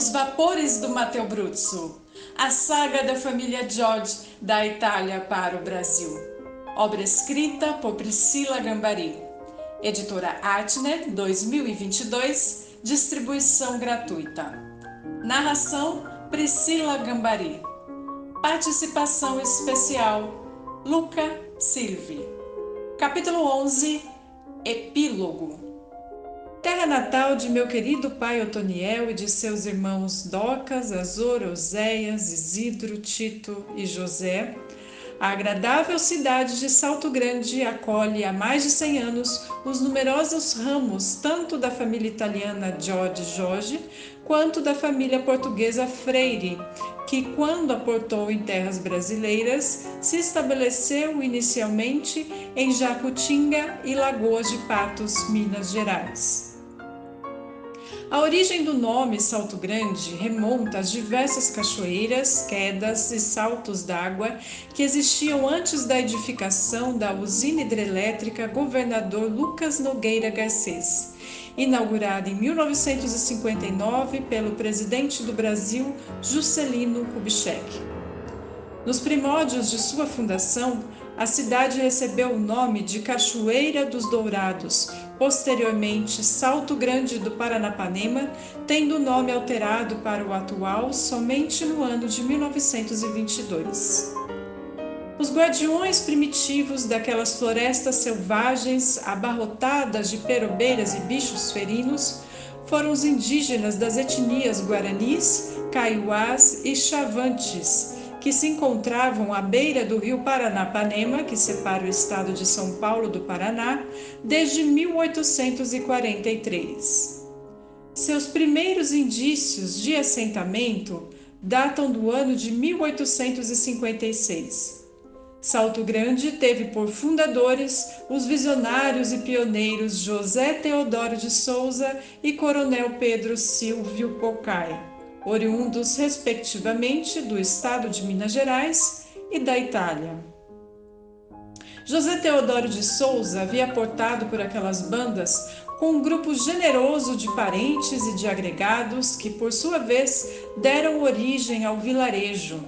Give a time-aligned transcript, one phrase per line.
[0.00, 2.00] os vapores do Matteo Bruzzo,
[2.38, 6.08] a saga da família George da Itália para o Brasil.
[6.74, 9.14] Obra escrita por Priscila Gambari.
[9.82, 14.58] Editora Atner, 2022, distribuição gratuita.
[15.22, 17.60] Narração Priscila Gambari.
[18.40, 20.32] Participação especial
[20.82, 22.26] Luca Silvi.
[22.98, 24.00] Capítulo 11
[24.64, 25.69] Epílogo
[26.62, 32.98] Terra natal de meu querido pai Otoniel e de seus irmãos Docas, Azor, Oséias, Isidro,
[32.98, 34.54] Tito e José,
[35.18, 41.14] a agradável cidade de Salto Grande acolhe há mais de 100 anos os numerosos ramos
[41.16, 43.80] tanto da família italiana George Jorge
[44.24, 46.58] quanto da família portuguesa Freire,
[47.06, 55.28] que, quando aportou em terras brasileiras, se estabeleceu inicialmente em Jacutinga e Lagoas de Patos,
[55.30, 56.49] Minas Gerais.
[58.10, 64.36] A origem do nome Salto Grande remonta às diversas cachoeiras, quedas e saltos d'água
[64.74, 71.12] que existiam antes da edificação da usina hidrelétrica Governador Lucas Nogueira Garcês,
[71.56, 77.99] inaugurada em 1959 pelo presidente do Brasil Juscelino Kubitschek.
[78.86, 80.82] Nos primórdios de sua fundação,
[81.16, 88.30] a cidade recebeu o nome de Cachoeira dos Dourados, posteriormente Salto Grande do Paranapanema,
[88.66, 94.14] tendo o nome alterado para o atual somente no ano de 1922.
[95.18, 102.22] Os guardiões primitivos daquelas florestas selvagens abarrotadas de perobeiras e bichos ferinos
[102.64, 107.89] foram os indígenas das etnias guaranis, caiuás e chavantes,
[108.20, 113.08] que se encontravam à beira do rio Paranapanema, que separa o estado de São Paulo
[113.08, 113.84] do Paraná,
[114.22, 117.18] desde 1843.
[117.94, 121.08] Seus primeiros indícios de assentamento
[121.42, 124.78] datam do ano de 1856.
[125.40, 132.96] Salto Grande teve por fundadores os visionários e pioneiros José Teodoro de Souza e Coronel
[132.98, 134.89] Pedro Silvio Pocai
[135.24, 140.18] oriundos respectivamente do estado de Minas Gerais e da Itália.
[141.84, 148.06] José Teodoro de Souza havia portado por aquelas bandas com um grupo generoso de parentes
[148.06, 152.62] e de agregados que, por sua vez, deram origem ao vilarejo.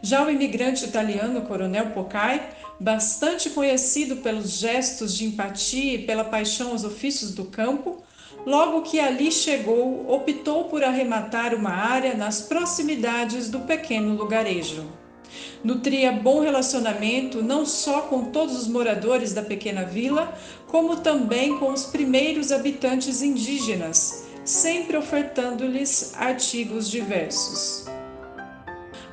[0.00, 2.48] Já o imigrante italiano Coronel Pocai,
[2.78, 8.02] bastante conhecido pelos gestos de empatia e pela paixão aos ofícios do campo,
[8.46, 14.86] Logo que ali chegou, optou por arrematar uma área nas proximidades do pequeno lugarejo.
[15.64, 20.32] Nutria bom relacionamento não só com todos os moradores da pequena vila,
[20.68, 27.95] como também com os primeiros habitantes indígenas, sempre ofertando-lhes artigos diversos.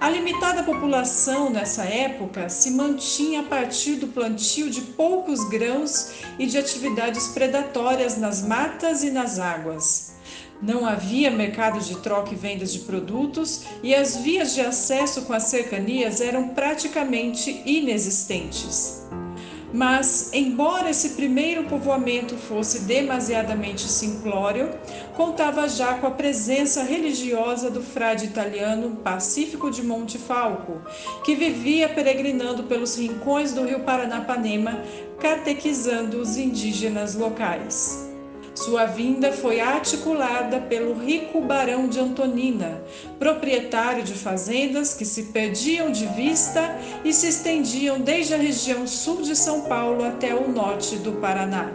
[0.04, 6.46] A limitada população nessa época se mantinha a partir do plantio de poucos grãos e
[6.46, 10.16] de atividades predatórias nas matas e nas águas.
[10.62, 15.32] Não havia mercado de troca e vendas de produtos e as vias de acesso com
[15.32, 19.04] as cercanias eram praticamente inexistentes.
[19.74, 24.70] Mas, embora esse primeiro povoamento fosse demasiadamente simplório,
[25.16, 30.80] contava já com a presença religiosa do frade italiano Pacífico de Monte Falco,
[31.26, 34.84] que vivia peregrinando pelos rincões do rio Paranapanema,
[35.20, 38.13] catequizando os indígenas locais.
[38.56, 42.84] Sua vinda foi articulada pelo rico barão de Antonina,
[43.18, 49.24] proprietário de fazendas que se perdiam de vista e se estendiam desde a região sul
[49.24, 51.72] de São Paulo até o norte do Paraná.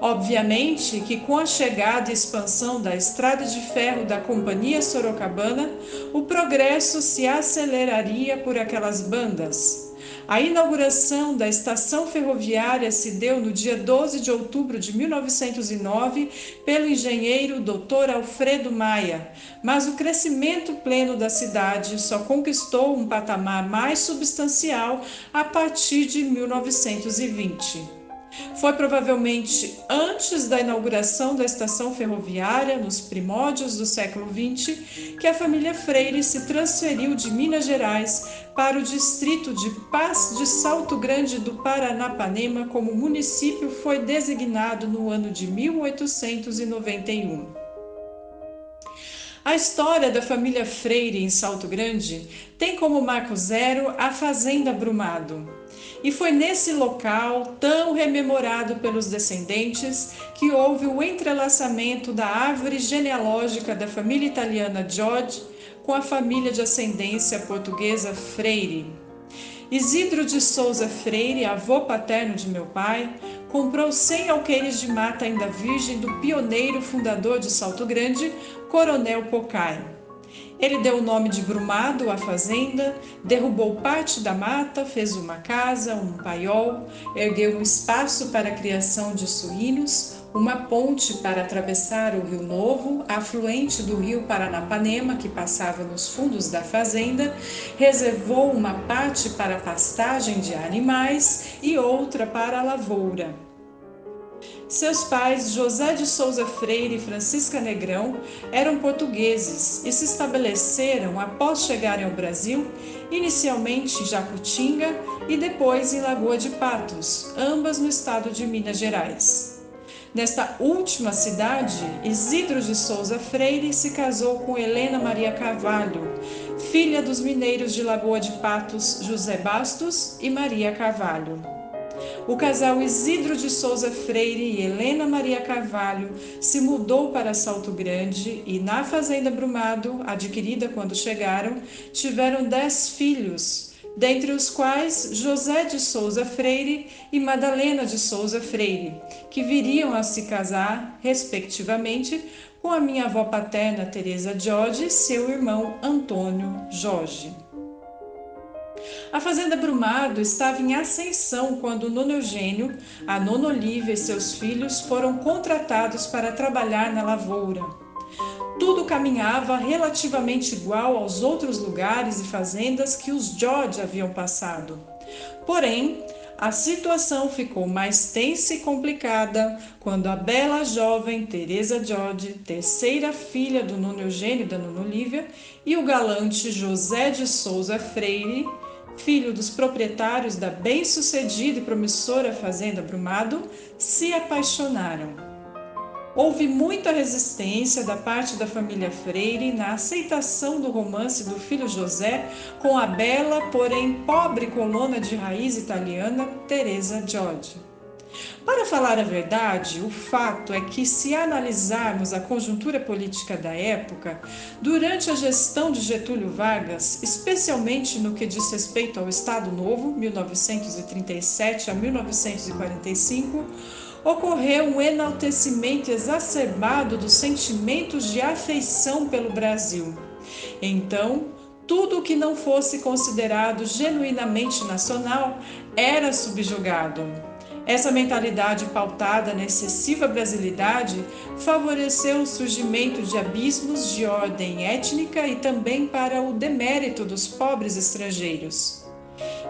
[0.00, 5.70] Obviamente que com a chegada e expansão da estrada de ferro da Companhia Sorocabana,
[6.12, 9.83] o progresso se aceleraria por aquelas bandas.
[10.26, 16.30] A inauguração da estação ferroviária se deu no dia 12 de outubro de 1909
[16.64, 18.10] pelo engenheiro Dr.
[18.14, 19.30] Alfredo Maia,
[19.62, 26.22] mas o crescimento pleno da cidade só conquistou um patamar mais substancial a partir de
[26.22, 28.03] 1920.
[28.60, 35.34] Foi provavelmente antes da inauguração da estação ferroviária, nos primórdios do século XX, que a
[35.34, 41.38] família Freire se transferiu de Minas Gerais para o distrito de Paz de Salto Grande
[41.38, 47.64] do Paranapanema, como município foi designado no ano de 1891.
[49.44, 52.26] A história da família Freire em Salto Grande
[52.56, 55.63] tem como marco zero a Fazenda Brumado.
[56.04, 63.74] E foi nesse local, tão rememorado pelos descendentes, que houve o entrelaçamento da árvore genealógica
[63.74, 65.42] da família italiana George
[65.82, 68.84] com a família de ascendência portuguesa Freire.
[69.70, 73.08] Isidro de Souza Freire, avô paterno de meu pai,
[73.50, 78.30] comprou 100 alqueires de mata ainda virgem do pioneiro fundador de Salto Grande,
[78.70, 80.03] Coronel Pocai.
[80.58, 85.94] Ele deu o nome de Brumado à fazenda, derrubou parte da mata, fez uma casa,
[85.94, 92.26] um paiol, ergueu um espaço para a criação de suínos, uma ponte para atravessar o
[92.26, 97.36] Rio Novo, afluente do rio Paranapanema, que passava nos fundos da fazenda,
[97.76, 103.53] reservou uma parte para pastagem de animais e outra para a lavoura.
[104.74, 108.16] Seus pais, José de Souza Freire e Francisca Negrão,
[108.50, 112.66] eram portugueses e se estabeleceram após chegarem ao Brasil,
[113.08, 114.88] inicialmente em Jacutinga
[115.28, 119.62] e depois em Lagoa de Patos, ambas no estado de Minas Gerais.
[120.12, 126.02] Nesta última cidade, Isidro de Souza Freire se casou com Helena Maria Carvalho,
[126.72, 131.63] filha dos mineiros de Lagoa de Patos, José Bastos e Maria Carvalho.
[132.26, 136.10] O casal Isidro de Souza Freire e Helena Maria Carvalho
[136.40, 141.58] se mudou para Salto Grande e, na Fazenda Brumado, adquirida quando chegaram,
[141.92, 148.94] tiveram dez filhos, dentre os quais José de Souza Freire e Madalena de Souza Freire,
[149.30, 152.22] que viriam a se casar, respectivamente,
[152.62, 157.43] com a minha avó paterna Teresa Jorge e seu irmão Antônio Jorge.
[159.14, 162.76] A fazenda Brumado estava em ascensão quando o Nono Eugênio,
[163.06, 167.62] a Nona Olívia e seus filhos foram contratados para trabalhar na lavoura.
[168.58, 174.80] Tudo caminhava relativamente igual aos outros lugares e fazendas que os George haviam passado.
[175.46, 176.04] Porém,
[176.36, 183.62] a situação ficou mais tensa e complicada quando a bela jovem Teresa George, terceira filha
[183.62, 185.28] do Nono Eugênio e da Nona Olívia,
[185.64, 188.44] e o galante José de Souza Freire,
[188.96, 193.42] filho dos proprietários da bem-sucedida e promissora fazenda Brumado,
[193.78, 195.34] se apaixonaram.
[196.16, 202.30] Houve muita resistência da parte da família Freire na aceitação do romance do filho José
[202.62, 207.73] com a bela, porém pobre colona de raiz italiana Teresa Giorgi.
[208.44, 214.20] Para falar a verdade, o fato é que, se analisarmos a conjuntura política da época,
[214.60, 221.70] durante a gestão de Getúlio Vargas, especialmente no que diz respeito ao Estado Novo, 1937
[221.70, 223.44] a 1945,
[224.04, 229.94] ocorreu um enaltecimento exacerbado dos sentimentos de afeição pelo Brasil.
[230.60, 231.32] Então,
[231.66, 235.38] tudo o que não fosse considerado genuinamente nacional
[235.74, 237.02] era subjugado.
[237.66, 241.02] Essa mentalidade pautada na excessiva brasilidade
[241.38, 247.76] favoreceu o surgimento de abismos de ordem étnica e também para o demérito dos pobres
[247.76, 248.83] estrangeiros.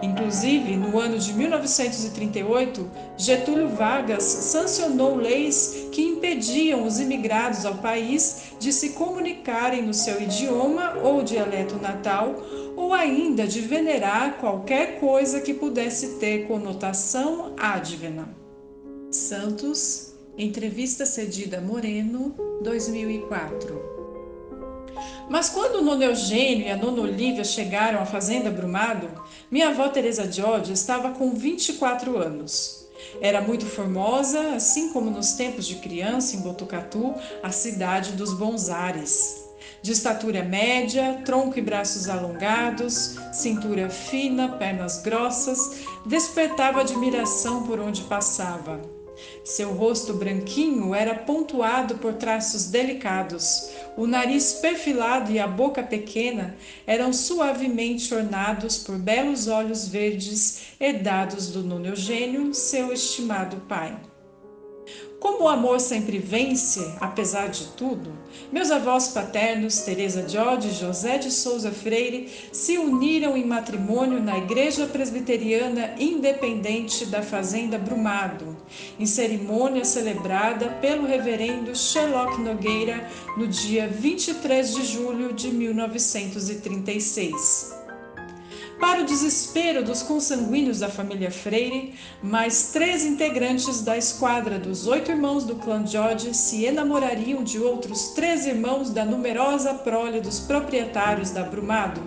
[0.01, 8.53] Inclusive, no ano de 1938, Getúlio Vargas sancionou leis que impediam os imigrados ao país
[8.59, 12.35] de se comunicarem no seu idioma ou dialeto natal,
[12.75, 18.27] ou ainda de venerar qualquer coisa que pudesse ter conotação ádvena.
[19.11, 23.95] Santos, entrevista cedida Moreno, 2004.
[25.29, 29.09] Mas quando o nono Eugênio e a nona Olívia chegaram à fazenda Brumado,
[29.51, 32.85] minha avó Teresa Jorge estava com 24 anos.
[33.21, 38.69] Era muito formosa, assim como nos tempos de criança em Botucatu, a cidade dos bons
[38.69, 39.43] ares.
[39.81, 48.01] De estatura média, tronco e braços alongados, cintura fina, pernas grossas, despertava admiração por onde
[48.03, 48.94] passava.
[49.45, 53.69] Seu rosto branquinho era pontuado por traços delicados.
[53.95, 61.49] O nariz perfilado e a boca pequena eram suavemente ornados por belos olhos verdes herdados
[61.49, 63.95] do Nuno Eugênio, seu estimado pai.
[65.25, 68.11] Como o amor sempre vence, apesar de tudo,
[68.51, 74.37] meus avós paternos, Teresa Jorge e José de Souza Freire, se uniram em matrimônio na
[74.37, 78.55] Igreja Presbiteriana Independente da Fazenda Brumado,
[78.99, 87.84] em cerimônia celebrada pelo reverendo Sherlock Nogueira no dia 23 de julho de 1936.
[88.87, 95.09] Para o desespero dos consanguíneos da família Freire, mais três integrantes da esquadra dos oito
[95.09, 101.31] irmãos do clã George se enamorariam de outros três irmãos da numerosa prole dos proprietários
[101.31, 101.99] da Brumado.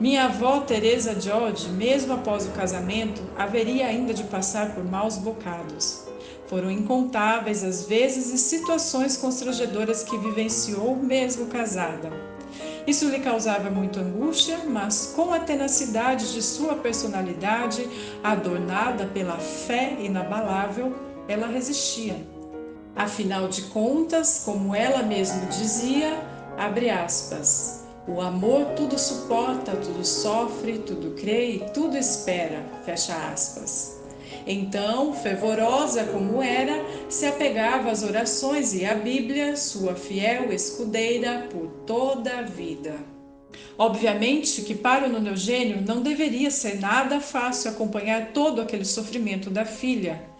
[0.00, 6.02] Minha avó Teresa George, mesmo após o casamento, haveria ainda de passar por maus bocados.
[6.48, 12.33] Foram incontáveis as vezes e situações constrangedoras que vivenciou mesmo casada.
[12.86, 17.88] Isso lhe causava muita angústia, mas com a tenacidade de sua personalidade,
[18.22, 20.94] adornada pela fé inabalável,
[21.26, 22.16] ela resistia.
[22.94, 26.22] Afinal de contas, como ela mesma dizia,
[26.58, 33.93] abre aspas, o amor tudo suporta, tudo sofre, tudo crê e tudo espera, fecha aspas.
[34.46, 41.66] Então, fervorosa como era, se apegava às orações e à Bíblia, sua fiel escudeira por
[41.86, 42.94] toda a vida.
[43.78, 49.50] Obviamente que para o Nuno Eugênio não deveria ser nada fácil acompanhar todo aquele sofrimento
[49.50, 50.33] da filha.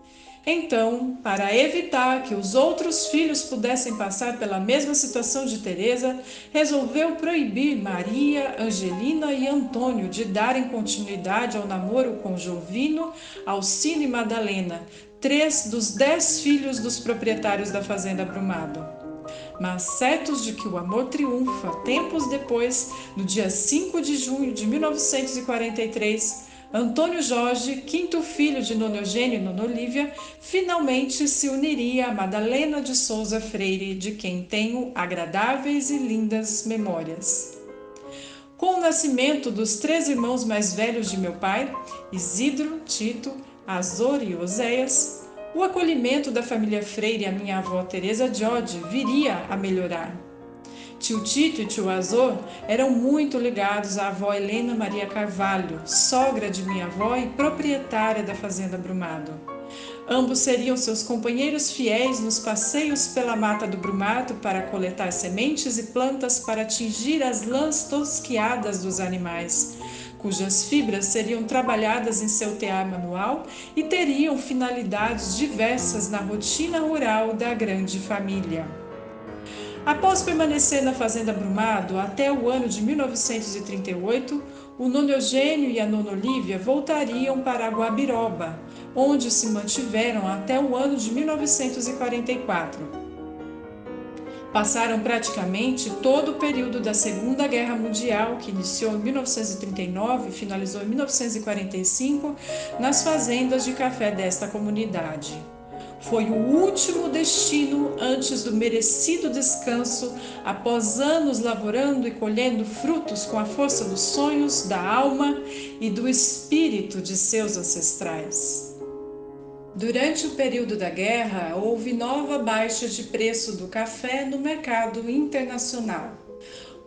[0.47, 6.21] Então, para evitar que os outros filhos pudessem passar pela mesma situação de Teresa,
[6.53, 13.13] resolveu proibir Maria, Angelina e Antônio de darem continuidade ao namoro com Jovino,
[13.47, 14.83] Alcino e Madalena,
[15.19, 18.87] três dos dez filhos dos proprietários da fazenda Brumado.
[19.59, 24.67] Mas certos de que o amor triunfa, tempos depois, no dia 5 de junho de
[24.67, 32.13] 1943, Antônio Jorge, quinto filho de Dona Eugênio e Dona Olívia, finalmente se uniria a
[32.13, 37.57] Madalena de Souza Freire, de quem tenho agradáveis e lindas memórias.
[38.57, 41.73] Com o nascimento dos três irmãos mais velhos de meu pai,
[42.11, 43.33] Isidro, Tito,
[43.65, 49.57] Azor e Oséias, o acolhimento da família Freire à minha avó Teresa Jorge viria a
[49.57, 50.24] melhorar.
[50.99, 56.63] Tio Tito e tio Azor eram muito ligados à avó Helena Maria Carvalho, sogra de
[56.63, 59.33] minha avó e proprietária da fazenda Brumado.
[60.09, 65.85] Ambos seriam seus companheiros fiéis nos passeios pela mata do Brumado para coletar sementes e
[65.85, 69.77] plantas para atingir as lãs tosquiadas dos animais,
[70.19, 77.35] cujas fibras seriam trabalhadas em seu tear manual e teriam finalidades diversas na rotina rural
[77.35, 78.84] da grande família.
[79.87, 84.43] Após permanecer na Fazenda Brumado até o ano de 1938,
[84.79, 88.59] o Nono Eugênio e a Nona Olívia voltariam para Guabiroba,
[88.97, 93.05] onde se mantiveram até o ano de 1944.
[94.55, 100.81] Passaram praticamente todo o período da Segunda Guerra Mundial, que iniciou em 1939 e finalizou
[100.81, 102.35] em 1945,
[102.81, 105.39] nas fazendas de café desta comunidade.
[106.01, 110.15] Foi o último destino antes do merecido descanso,
[110.45, 115.41] após anos lavorando e colhendo frutos com a força dos sonhos, da alma
[115.81, 118.75] e do espírito de seus ancestrais.
[119.75, 126.25] Durante o período da guerra, houve nova baixa de preço do café no mercado internacional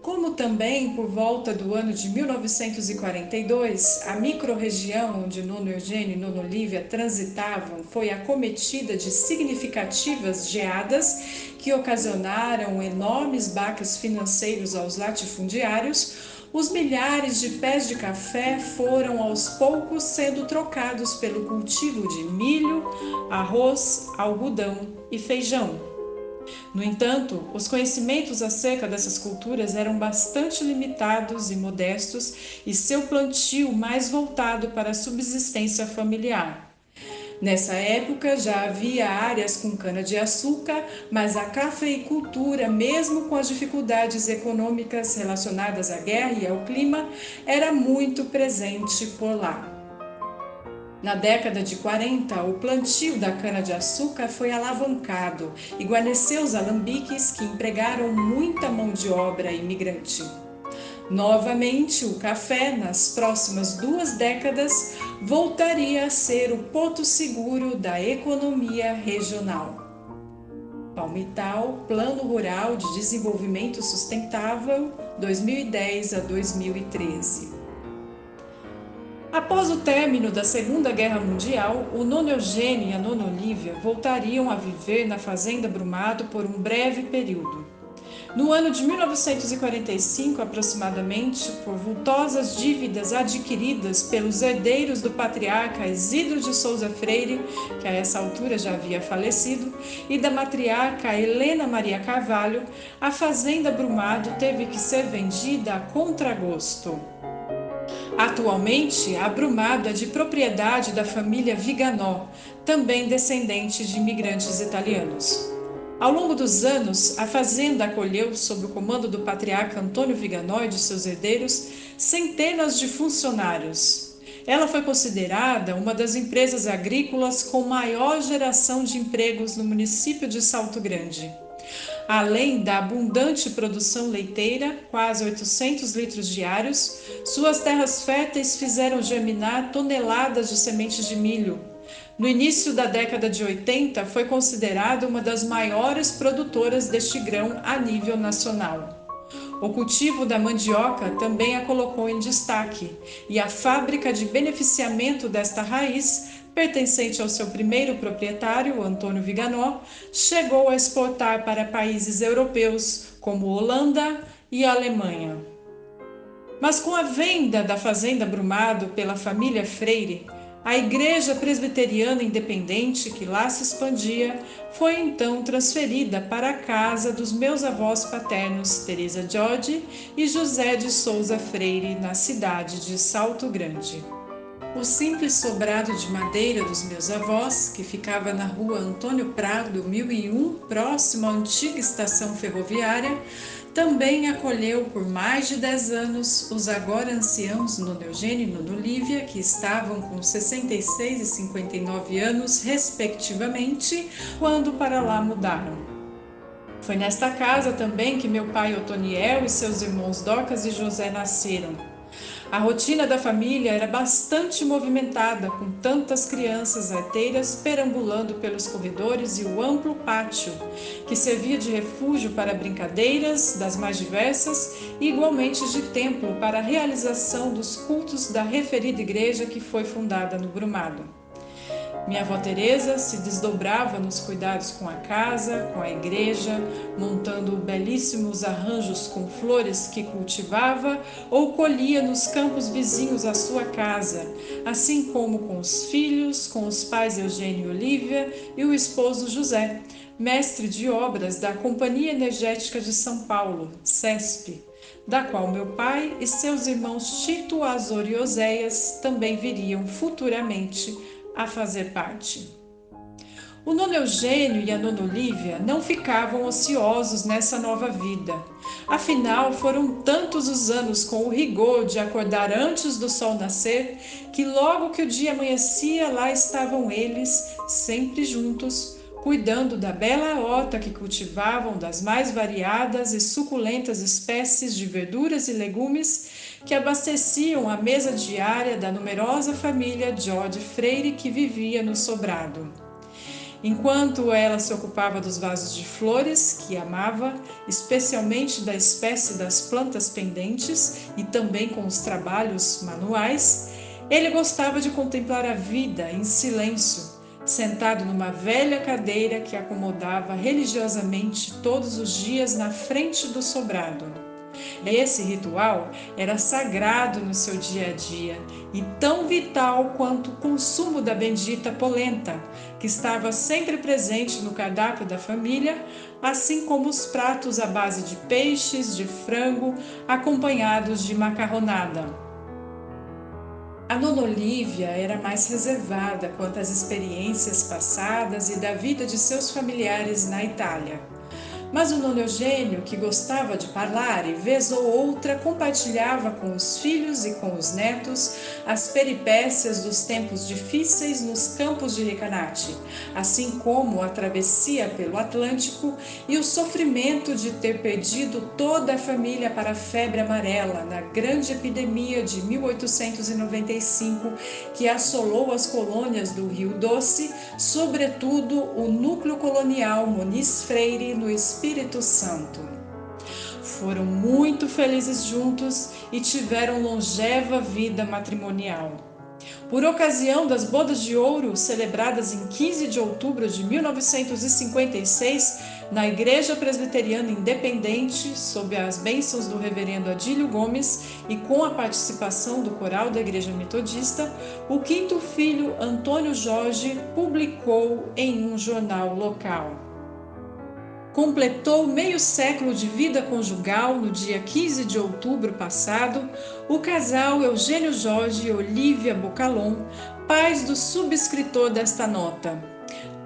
[0.07, 6.39] como também por volta do ano de 1942, a microrregião onde Nuno Eugênio e Nuno
[6.43, 11.19] Olívia transitavam foi acometida de significativas geadas
[11.59, 16.13] que ocasionaram enormes baques financeiros aos latifundiários,
[16.53, 22.81] os milhares de pés de café foram aos poucos sendo trocados pelo cultivo de milho,
[23.29, 25.96] arroz, algodão e feijão.
[26.73, 33.71] No entanto, os conhecimentos acerca dessas culturas eram bastante limitados e modestos e seu plantio
[33.73, 36.67] mais voltado para a subsistência familiar.
[37.39, 45.15] Nessa época já havia áreas com cana-de-açúcar, mas a cafeicultura, mesmo com as dificuldades econômicas
[45.15, 47.07] relacionadas à guerra e ao clima,
[47.45, 49.76] era muito presente por lá.
[51.07, 57.45] Na década de 40, o plantio da cana-de-açúcar foi alavancado e guarneceu os alambiques que
[57.45, 60.21] empregaram muita mão de obra imigrante.
[61.09, 68.91] Novamente, o café, nas próximas duas décadas, voltaria a ser o porto seguro da economia
[68.91, 69.77] regional.
[70.93, 77.56] Palmital, Plano Rural de Desenvolvimento Sustentável, 2010 a 2013.
[79.31, 84.49] Após o término da Segunda Guerra Mundial, o Nono Eugênio e a Nona Olívia voltariam
[84.49, 87.67] a viver na Fazenda Brumado por um breve período.
[88.35, 96.55] No ano de 1945, aproximadamente, por vultosas dívidas adquiridas pelos herdeiros do patriarca Isidro de
[96.55, 97.41] Souza Freire,
[97.81, 99.73] que a essa altura já havia falecido,
[100.09, 102.63] e da matriarca Helena Maria Carvalho,
[103.01, 106.99] a fazenda Brumado teve que ser vendida a contragosto.
[108.17, 112.27] Atualmente, a Brumado é de propriedade da família Viganò,
[112.65, 115.51] também descendente de imigrantes italianos.
[115.99, 120.67] Ao longo dos anos, a fazenda acolheu, sob o comando do patriarca Antônio Viganò e
[120.67, 124.15] de seus herdeiros, centenas de funcionários.
[124.45, 130.41] Ela foi considerada uma das empresas agrícolas com maior geração de empregos no município de
[130.41, 131.31] Salto Grande.
[132.07, 140.49] Além da abundante produção leiteira, quase 800 litros diários, suas terras férteis fizeram germinar toneladas
[140.49, 141.59] de sementes de milho.
[142.17, 147.77] No início da década de 80, foi considerada uma das maiores produtoras deste grão a
[147.77, 149.05] nível nacional.
[149.61, 152.95] O cultivo da mandioca também a colocou em destaque,
[153.27, 159.77] e a fábrica de beneficiamento desta raiz pertencente ao seu primeiro proprietário, Antônio Viganó,
[160.11, 165.37] chegou a exportar para países europeus como Holanda e Alemanha.
[166.59, 170.25] Mas com a venda da fazenda Brumado pela família Freire,
[170.65, 174.39] a Igreja Presbiteriana Independente, que lá se expandia,
[174.71, 179.85] foi então transferida para a casa dos meus avós paternos, Teresa Jorge
[180.17, 184.16] e José de Souza Freire, na cidade de Salto Grande.
[184.77, 190.53] O simples sobrado de madeira dos meus avós, que ficava na rua Antônio Prado, 1001,
[190.69, 193.09] próximo à antiga estação ferroviária,
[193.73, 199.21] também acolheu por mais de 10 anos os agora anciãos Nono Eugênio e Nono Lívia,
[199.21, 205.75] que estavam com 66 e 59 anos, respectivamente, quando para lá mudaram.
[206.81, 211.75] Foi nesta casa também que meu pai Otoniel e seus irmãos Docas e José nasceram.
[212.49, 219.43] A rotina da família era bastante movimentada, com tantas crianças arteiras perambulando pelos corredores e
[219.43, 220.53] o amplo pátio,
[221.05, 226.61] que servia de refúgio para brincadeiras das mais diversas e igualmente de templo para a
[226.61, 231.16] realização dos cultos da referida igreja que foi fundada no Brumado.
[232.07, 236.57] Minha avó Teresa se desdobrava nos cuidados com a casa, com a igreja,
[236.97, 244.25] montando belíssimos arranjos com flores que cultivava ou colhia nos campos vizinhos à sua casa,
[244.65, 249.81] assim como com os filhos, com os pais Eugênio e Olívia e o esposo José,
[250.17, 254.63] mestre de obras da Companhia Energética de São Paulo, CESP,
[255.05, 261.45] da qual meu pai e seus irmãos Tito, Azor e Oséias também viriam futuramente a
[261.45, 262.49] fazer parte.
[263.63, 268.33] O nono Eugênio e a nona Olívia não ficavam ociosos nessa nova vida.
[268.87, 273.97] Afinal, foram tantos os anos com o rigor de acordar antes do sol nascer
[274.31, 277.29] que, logo que o dia amanhecia, lá estavam eles,
[277.67, 284.85] sempre juntos, cuidando da bela horta que cultivavam das mais variadas e suculentas espécies de
[284.85, 286.29] verduras e legumes
[286.65, 292.71] que abasteciam a mesa diária da numerosa família George Freire que vivia no sobrado.
[293.63, 297.33] Enquanto ela se ocupava dos vasos de flores, que amava,
[297.67, 303.71] especialmente da espécie das plantas pendentes e também com os trabalhos manuais,
[304.09, 311.53] ele gostava de contemplar a vida em silêncio, sentado numa velha cadeira que acomodava religiosamente
[311.63, 314.05] todos os dias na frente do sobrado.
[314.85, 318.37] Esse ritual era sagrado no seu dia a dia
[318.73, 322.39] e tão vital quanto o consumo da bendita polenta,
[322.79, 325.83] que estava sempre presente no cardápio da família,
[326.21, 329.75] assim como os pratos à base de peixes, de frango,
[330.07, 332.27] acompanhados de macarronada.
[333.89, 339.49] A Nona Olívia era mais reservada quanto às experiências passadas e da vida de seus
[339.49, 340.99] familiares na Itália.
[341.71, 346.77] Mas o nono Eugênio, que gostava de falar e vez ou outra compartilhava com os
[346.77, 352.73] filhos e com os netos as peripécias dos tempos difíceis nos campos de Recanati,
[353.13, 359.49] assim como a travessia pelo Atlântico e o sofrimento de ter perdido toda a família
[359.49, 364.31] para a febre amarela na grande epidemia de 1895
[364.73, 371.56] que assolou as colônias do Rio Doce, sobretudo o núcleo colonial Moniz Freire no Espírito
[372.01, 372.59] Santo.
[373.63, 379.07] Foram muito felizes juntos e tiveram longeva vida matrimonial.
[379.69, 385.59] Por ocasião das bodas de ouro celebradas em 15 de outubro de 1956
[385.91, 392.61] na Igreja Presbiteriana Independente, sob as bênçãos do Reverendo Adílio Gomes e com a participação
[392.63, 394.33] do coral da Igreja Metodista,
[394.69, 399.86] o quinto filho, Antônio Jorge, publicou em um jornal local
[401.17, 406.29] completou meio século de vida conjugal no dia 15 de outubro passado,
[406.69, 409.77] o casal Eugênio Jorge e Olivia Bocalon,
[410.27, 412.63] pais do subscritor desta nota.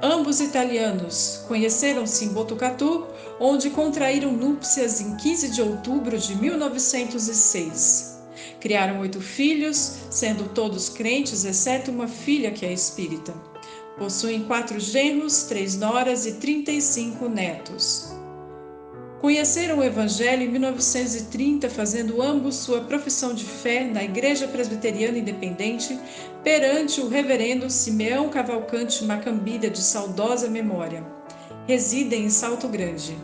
[0.01, 8.21] Ambos italianos conheceram-se em Botucatu, onde contraíram núpcias em 15 de outubro de 1906.
[8.61, 13.50] Criaram oito filhos, sendo todos crentes, exceto uma filha que é espírita.
[13.97, 18.11] Possuem quatro genros, três noras e 35 netos.
[19.21, 25.99] Conheceram o Evangelho em 1930, fazendo ambos sua profissão de fé na Igreja Presbiteriana Independente
[26.43, 31.05] perante o Reverendo Simeão Cavalcante Macambira, de saudosa memória.
[31.67, 33.15] Residem em Salto Grande.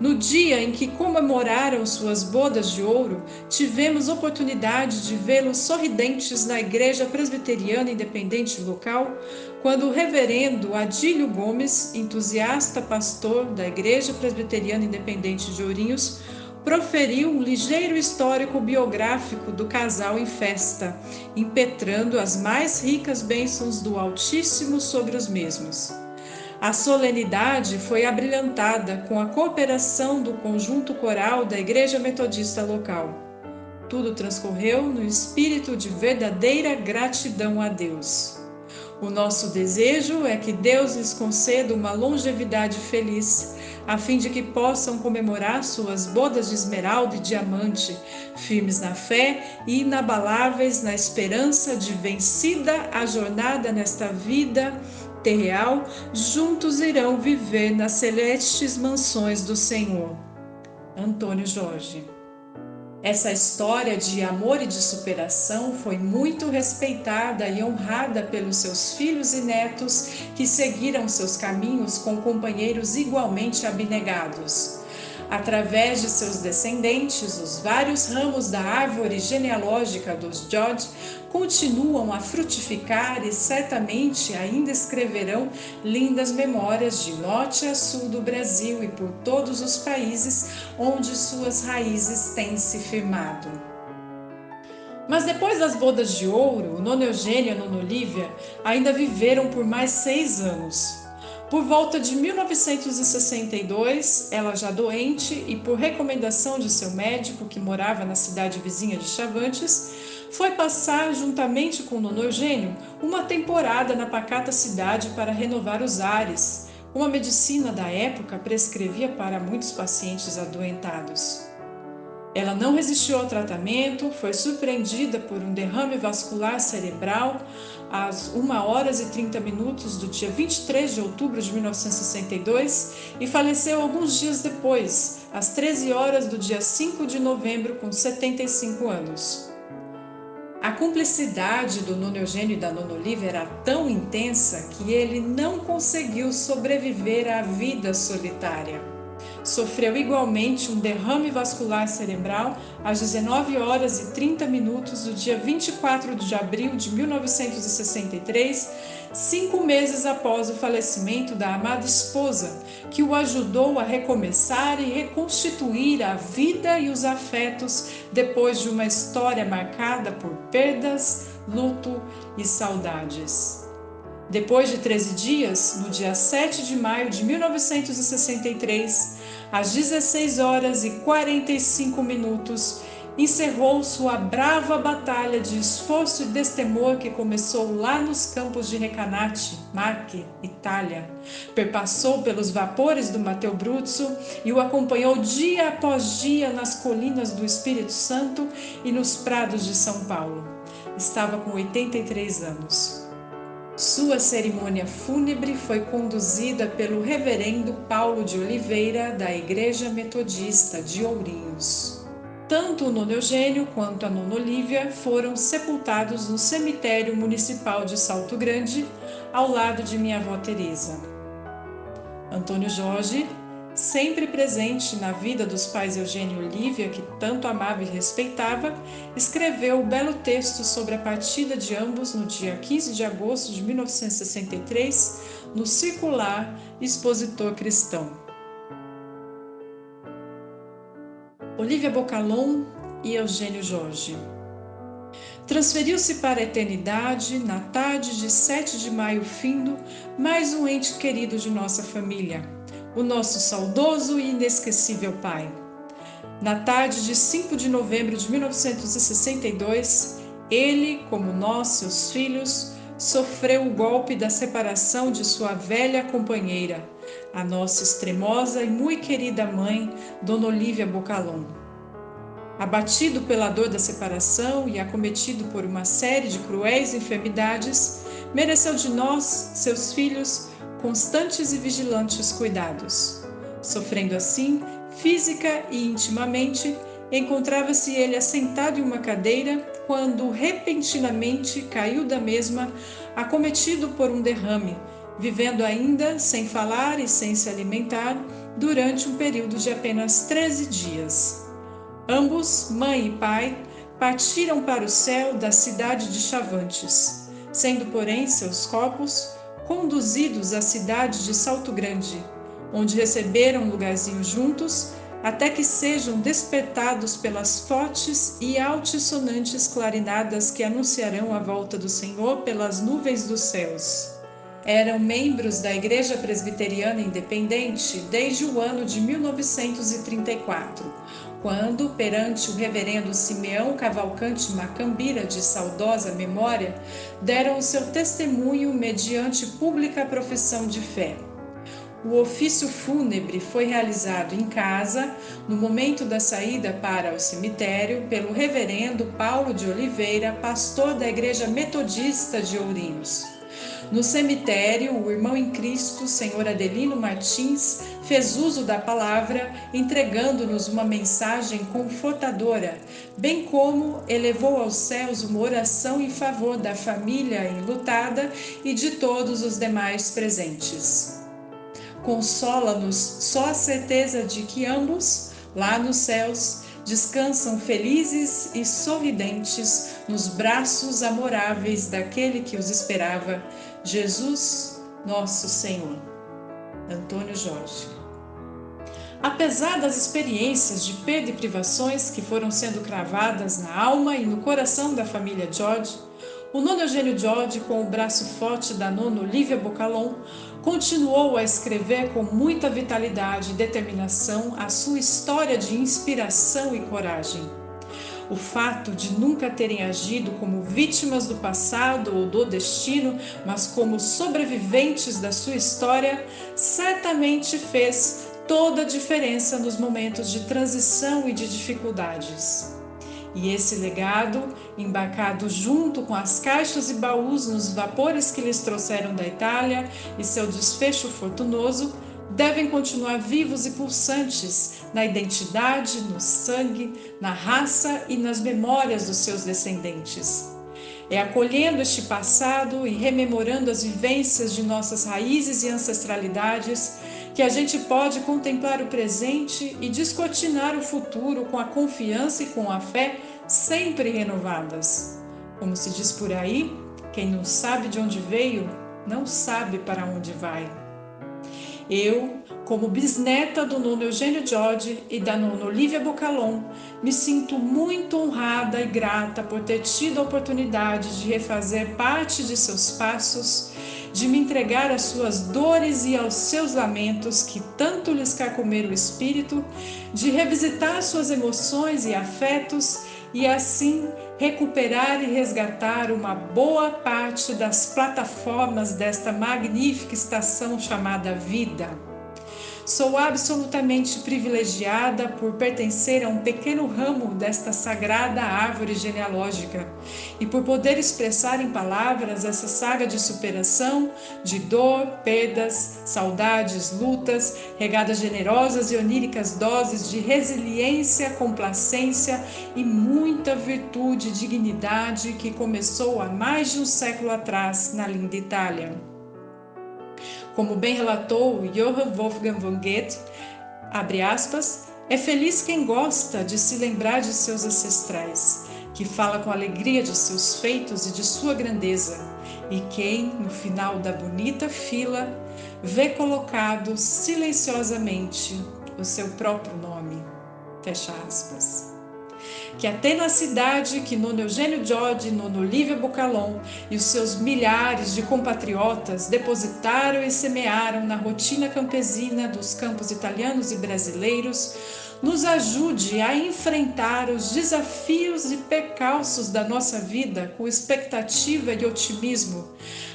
[0.00, 6.58] No dia em que comemoraram suas bodas de ouro, tivemos oportunidade de vê-los sorridentes na
[6.58, 9.16] Igreja Presbiteriana Independente local,
[9.62, 16.20] quando o reverendo Adílio Gomes, entusiasta pastor da Igreja Presbiteriana Independente de Ourinhos,
[16.64, 20.96] proferiu um ligeiro histórico biográfico do casal em festa,
[21.36, 25.92] impetrando as mais ricas bênçãos do Altíssimo sobre os mesmos.
[26.62, 33.12] A solenidade foi abrilhantada com a cooperação do conjunto coral da Igreja Metodista local.
[33.88, 38.40] Tudo transcorreu no espírito de verdadeira gratidão a Deus.
[39.00, 44.40] O nosso desejo é que Deus lhes conceda uma longevidade feliz, a fim de que
[44.40, 47.96] possam comemorar suas bodas de esmeralda e diamante,
[48.36, 54.80] firmes na fé e inabaláveis na esperança de vencida a jornada nesta vida
[55.22, 60.16] terreal, juntos irão viver nas celestes mansões do Senhor.
[60.96, 62.04] Antônio Jorge.
[63.02, 69.34] Essa história de amor e de superação foi muito respeitada e honrada pelos seus filhos
[69.34, 74.82] e netos que seguiram seus caminhos com companheiros igualmente abnegados.
[75.28, 80.86] Através de seus descendentes, os vários ramos da árvore genealógica dos George
[81.32, 85.48] continuam a frutificar e certamente ainda escreverão
[85.82, 91.64] lindas memórias de norte a sul do Brasil e por todos os países onde suas
[91.64, 93.48] raízes têm se firmado.
[95.08, 97.82] Mas depois das bodas de ouro, Nona Eugênia e Nona
[98.62, 101.00] ainda viveram por mais seis anos.
[101.50, 108.06] Por volta de 1962, ela já doente e por recomendação de seu médico, que morava
[108.06, 109.92] na cidade vizinha de Chavantes,
[110.32, 116.68] foi passar, juntamente com Nono Eugênio, uma temporada na pacata cidade para renovar os ares.
[116.94, 121.46] Uma medicina da época prescrevia para muitos pacientes adoentados.
[122.34, 127.42] Ela não resistiu ao tratamento, foi surpreendida por um derrame vascular cerebral
[127.90, 133.82] às 1 horas e 30 minutos do dia 23 de outubro de 1962 e faleceu
[133.82, 139.51] alguns dias depois, às 13 horas do dia 5 de novembro, com 75 anos.
[140.62, 145.58] A cumplicidade do Nuno Eugênio e da Nona Olivia era tão intensa que ele não
[145.58, 148.80] conseguiu sobreviver à vida solitária.
[149.42, 156.14] Sofreu igualmente um derrame vascular cerebral às 19 horas e 30 minutos do dia 24
[156.14, 158.70] de abril de 1963,
[159.12, 166.02] cinco meses após o falecimento da amada esposa, que o ajudou a recomeçar e reconstituir
[166.02, 172.00] a vida e os afetos depois de uma história marcada por perdas, luto
[172.38, 173.62] e saudades.
[174.30, 179.18] Depois de 13 dias, no dia 7 de maio de 1963,
[179.52, 182.80] às 16 horas e 45 minutos,
[183.16, 189.58] encerrou sua brava batalha de esforço e destemor que começou lá nos campos de Recanati,
[189.72, 191.08] Marche, Itália.
[191.54, 197.44] Perpassou pelos vapores do Matteo Bruzzo e o acompanhou dia após dia nas colinas do
[197.44, 198.48] Espírito Santo
[198.84, 200.44] e nos prados de São Paulo.
[200.96, 203.02] Estava com 83 anos.
[203.76, 212.01] Sua cerimônia fúnebre foi conduzida pelo Reverendo Paulo de Oliveira, da Igreja Metodista de Ourinhos.
[212.52, 218.36] Tanto o Nono Eugênio quanto a Nona Olívia foram sepultados no cemitério municipal de Salto
[218.36, 218.84] Grande,
[219.32, 221.00] ao lado de minha avó Teresa.
[222.30, 223.26] Antônio Jorge
[223.74, 228.74] sempre presente na vida dos pais Eugênio e Olívia, que tanto amava e respeitava,
[229.16, 233.62] escreveu o belo texto sobre a partida de ambos no dia 15 de agosto de
[233.62, 235.22] 1963,
[235.54, 238.21] no circular Expositor Cristão.
[241.58, 242.64] Olívia Bocalon
[243.04, 244.16] e Eugênio Jorge.
[245.46, 249.76] Transferiu-se para a eternidade, na tarde de 7 de maio findo,
[250.18, 252.42] mais um ente querido de nossa família,
[252.96, 255.52] o nosso saudoso e inesquecível Pai.
[256.40, 263.74] Na tarde de 5 de novembro de 1962, ele, como nós, seus filhos, sofreu o
[263.74, 266.88] golpe da separação de sua velha companheira,
[267.32, 271.44] a nossa extremosa e muito querida mãe, Dona Olívia Bocalon.
[272.58, 278.88] abatido pela dor da separação e acometido por uma série de cruéis enfermidades, mereceu de
[278.88, 280.48] nós, seus filhos,
[280.80, 283.24] constantes e vigilantes cuidados.
[283.62, 284.62] Sofrendo assim,
[284.96, 286.76] física e intimamente,
[287.10, 292.72] encontrava-se ele assentado em uma cadeira quando repentinamente caiu da mesma,
[293.16, 294.76] acometido por um derrame,
[295.18, 298.16] vivendo ainda sem falar e sem se alimentar
[298.56, 301.46] durante um período de apenas 13 dias.
[302.08, 303.56] Ambos, mãe e pai,
[303.98, 309.28] partiram para o céu da cidade de Chavantes, sendo, porém, seus corpos
[309.66, 312.22] conduzidos à cidade de Salto Grande,
[312.72, 320.64] onde receberam um lugarzinho juntos, até que sejam despertados pelas fortes e altissonantes clarinadas que
[320.64, 324.21] anunciarão a volta do Senhor pelas nuvens dos céus.
[324.64, 330.94] Eram membros da Igreja Presbiteriana Independente desde o ano de 1934,
[331.42, 336.76] quando, perante o reverendo Simeão Cavalcante Macambira, de saudosa memória,
[337.20, 341.16] deram o seu testemunho mediante pública profissão de fé.
[342.04, 345.12] O ofício fúnebre foi realizado em casa,
[345.48, 351.48] no momento da saída para o cemitério, pelo reverendo Paulo de Oliveira, pastor da Igreja
[351.48, 353.41] Metodista de Ourinhos.
[353.92, 360.82] No cemitério, o irmão em Cristo, senhor Adelino Martins, fez uso da palavra, entregando-nos uma
[360.82, 362.78] mensagem confortadora,
[363.18, 368.32] bem como elevou aos céus uma oração em favor da família enlutada
[368.64, 371.20] e de todos os demais presentes.
[372.02, 380.28] Consola-nos só a certeza de que ambos, lá nos céus, descansam felizes e sorridentes nos
[380.28, 383.42] braços amoráveis daquele que os esperava,
[383.84, 385.98] Jesus, nosso Senhor.
[386.90, 387.86] Antônio Jorge.
[389.22, 394.38] Apesar das experiências de perda e privações que foram sendo cravadas na alma e no
[394.38, 395.96] coração da família George,
[396.52, 400.14] o nono Eugênio George, com o braço forte da nona Olivia Bocalon,
[400.62, 407.42] continuou a escrever com muita vitalidade e determinação a sua história de inspiração e coragem.
[408.30, 414.00] O fato de nunca terem agido como vítimas do passado ou do destino, mas como
[414.00, 421.48] sobreviventes da sua história, certamente fez toda a diferença nos momentos de transição e de
[421.48, 422.81] dificuldades.
[423.34, 429.14] E esse legado, embarcado junto com as caixas e baús nos vapores que lhes trouxeram
[429.14, 431.94] da Itália e seu desfecho fortunoso,
[432.30, 439.18] devem continuar vivos e pulsantes na identidade, no sangue, na raça e nas memórias dos
[439.18, 440.50] seus descendentes.
[441.10, 446.94] É acolhendo este passado e rememorando as vivências de nossas raízes e ancestralidades
[447.34, 452.46] que a gente pode contemplar o presente e descortinar o futuro com a confiança e
[452.46, 455.22] com a fé sempre renovadas.
[455.58, 456.70] Como se diz por aí,
[457.12, 458.68] quem não sabe de onde veio,
[459.06, 460.70] não sabe para onde vai.
[461.88, 466.60] Eu, como bisneta do nono Eugênio George e da nona Olivia Bocalon,
[467.02, 472.56] me sinto muito honrada e grata por ter tido a oportunidade de refazer parte de
[472.56, 473.72] seus passos,
[474.12, 478.94] de me entregar às suas dores e aos seus lamentos que tanto lhes carcomeram o
[478.94, 479.64] espírito,
[480.14, 487.86] de revisitar suas emoções e afetos e assim recuperar e resgatar uma boa parte das
[487.86, 492.11] plataformas desta magnífica estação chamada vida.
[492.84, 499.86] Sou absolutamente privilegiada por pertencer a um pequeno ramo desta sagrada árvore genealógica
[500.40, 504.10] e por poder expressar em palavras essa saga de superação,
[504.42, 512.42] de dor, perdas, saudades, lutas, regadas generosas e oníricas doses de resiliência, complacência
[512.74, 518.36] e muita virtude e dignidade que começou há mais de um século atrás na linda
[518.36, 519.11] Itália.
[520.54, 523.18] Como bem relatou Johann Wolfgang von Goethe,
[523.90, 529.50] abre aspas, é feliz quem gosta de se lembrar de seus ancestrais, que fala com
[529.50, 532.18] alegria de seus feitos e de sua grandeza,
[532.70, 535.28] e quem, no final da bonita fila,
[535.82, 538.62] vê colocado silenciosamente
[538.98, 540.22] o seu próprio nome.
[540.82, 541.91] Fecha aspas
[542.78, 546.58] que a tenacidade que Nono Eugênio Giorgi, Nono Olivia Bocalon
[546.90, 553.72] e os seus milhares de compatriotas depositaram e semearam na rotina campesina dos campos italianos
[553.72, 554.74] e brasileiros
[555.22, 562.68] nos ajude a enfrentar os desafios e percalços da nossa vida com expectativa e otimismo,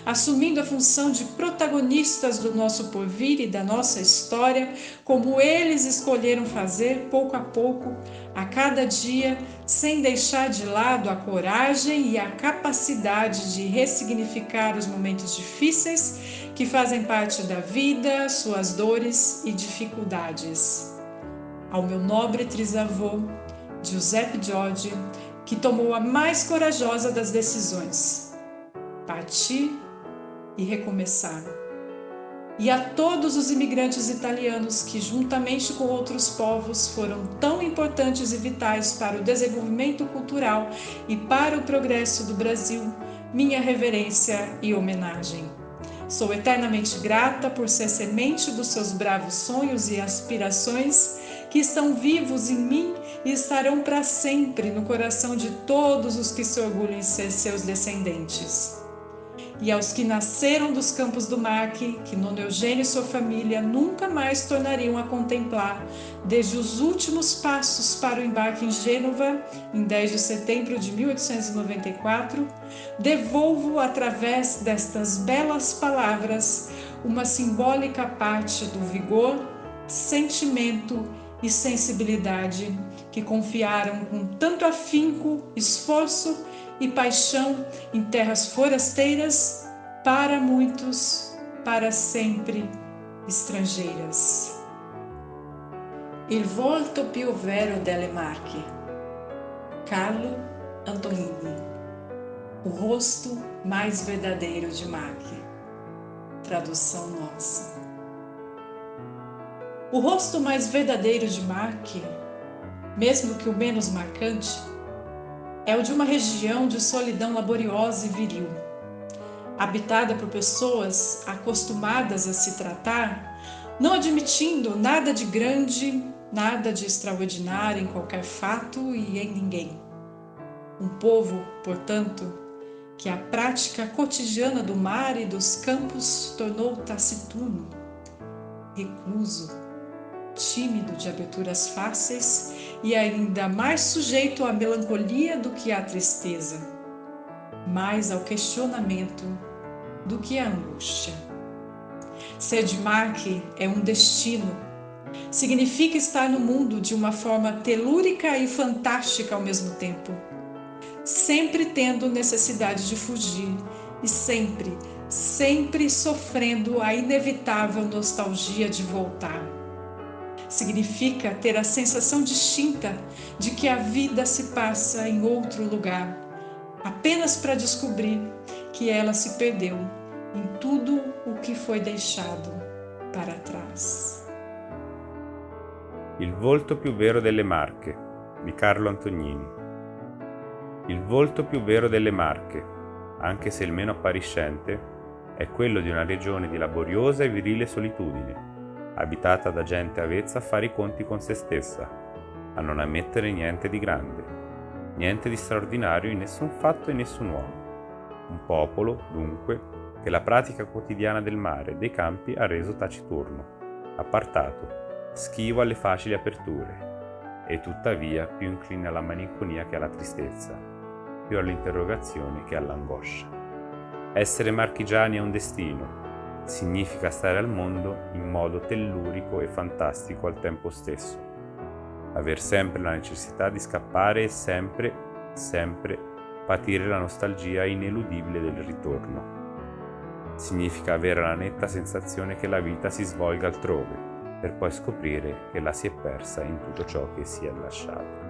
[0.05, 6.45] assumindo a função de protagonistas do nosso porvir e da nossa história, como eles escolheram
[6.45, 7.93] fazer pouco a pouco,
[8.38, 14.86] a cada dia, sem deixar de lado a coragem e a capacidade de ressignificar os
[14.86, 20.95] momentos difíceis que fazem parte da vida, suas dores e dificuldades.
[21.71, 23.21] Ao meu nobre trisavô,
[23.82, 24.93] Giuseppe Giorgi,
[25.43, 28.38] que tomou a mais corajosa das decisões:
[29.08, 29.71] partir
[30.56, 31.66] e recomeçar.
[32.59, 38.37] E a todos os imigrantes italianos que, juntamente com outros povos, foram tão importantes e
[38.37, 40.71] vitais para o desenvolvimento cultural
[41.07, 42.91] e para o progresso do Brasil,
[43.31, 45.45] minha reverência e homenagem.
[46.09, 51.19] Sou eternamente grata por ser semente dos seus bravos sonhos e aspirações
[51.51, 56.43] que estão vivos em mim e estarão para sempre no coração de todos os que
[56.43, 58.87] se orgulham em ser seus descendentes.
[59.59, 64.07] E aos que nasceram dos campos do Marque, que Nono Eugênio e sua família nunca
[64.07, 65.83] mais tornariam a contemplar,
[66.25, 69.41] desde os últimos passos para o embarque em Gênova,
[69.73, 72.47] em 10 de setembro de 1894,
[72.99, 76.69] devolvo através destas belas palavras
[77.03, 79.37] uma simbólica parte do vigor,
[79.87, 81.03] sentimento
[81.41, 82.77] e sensibilidade
[83.11, 86.45] que confiaram com tanto afinco, esforço
[86.79, 89.67] e paixão em terras forasteiras,
[90.03, 92.69] para muitos, para sempre
[93.27, 94.55] estrangeiras.
[96.29, 98.63] Il volto più vero delle Marche,
[99.85, 100.35] Carlo
[100.85, 101.55] Antonini.
[102.65, 105.43] O rosto mais verdadeiro de Marque.
[106.43, 107.77] Tradução nossa.
[109.91, 111.95] O rosto mais verdadeiro de Mark,
[112.97, 114.59] mesmo que o menos marcante,
[115.67, 118.47] é o de uma região de solidão laboriosa e viril,
[119.60, 123.38] habitada por pessoas acostumadas a se tratar,
[123.77, 126.01] não admitindo nada de grande,
[126.32, 129.82] nada de extraordinário em qualquer fato e em ninguém.
[130.80, 132.39] Um povo, portanto,
[132.97, 137.67] que a prática cotidiana do mar e dos campos tornou taciturno,
[138.73, 139.51] recluso,
[140.34, 146.59] tímido de aberturas fáceis e ainda mais sujeito à melancolia do que à tristeza,
[147.67, 149.23] mais ao questionamento
[150.05, 151.13] do que à angústia.
[152.39, 154.55] Ser de Marque é um destino.
[155.31, 160.13] Significa estar no mundo de uma forma telúrica e fantástica ao mesmo tempo,
[161.03, 163.55] sempre tendo necessidade de fugir
[164.03, 164.77] e sempre,
[165.09, 169.56] sempre sofrendo a inevitável nostalgia de voltar
[170.47, 172.93] significa ter a sensação distinta
[173.38, 176.17] de que a vida se passa em outro lugar,
[176.83, 178.21] apenas para descobrir
[178.71, 179.77] que ela se perdeu
[180.33, 182.51] em tudo o que foi deixado
[183.13, 184.25] para trás.
[186.19, 187.95] Il volto più vero delle Marche
[188.43, 189.55] di Carlo Antognini.
[190.88, 192.63] Il volto più vero delle Marche,
[193.19, 194.95] anche se il meno appariscente,
[195.36, 198.55] è quello di una regione di laboriosa e virile solitudine
[198.97, 201.89] abitata da gente avvezza a fare i conti con se stessa,
[202.55, 204.23] a non ammettere niente di grande,
[204.95, 207.65] niente di straordinario in nessun fatto e nessun uomo.
[208.29, 209.60] Un popolo, dunque,
[210.03, 215.75] che la pratica quotidiana del mare e dei campi ha reso taciturno, appartato, schivo alle
[215.75, 220.53] facili aperture, e tuttavia più incline alla malinconia che alla tristezza,
[221.27, 223.27] più all'interrogazione che all'angoscia.
[224.13, 226.06] Essere marchigiani è un destino,
[226.47, 231.19] significa stare al mondo in modo tellurico e fantastico al tempo stesso.
[232.13, 234.93] Aver sempre la necessità di scappare e sempre,
[235.33, 235.99] sempre
[236.45, 239.36] patire la nostalgia ineludibile del ritorno.
[240.36, 244.05] Significa avere la netta sensazione che la vita si svolga altrove,
[244.39, 248.26] per poi scoprire che la si è persa in tutto ciò che si è lasciato.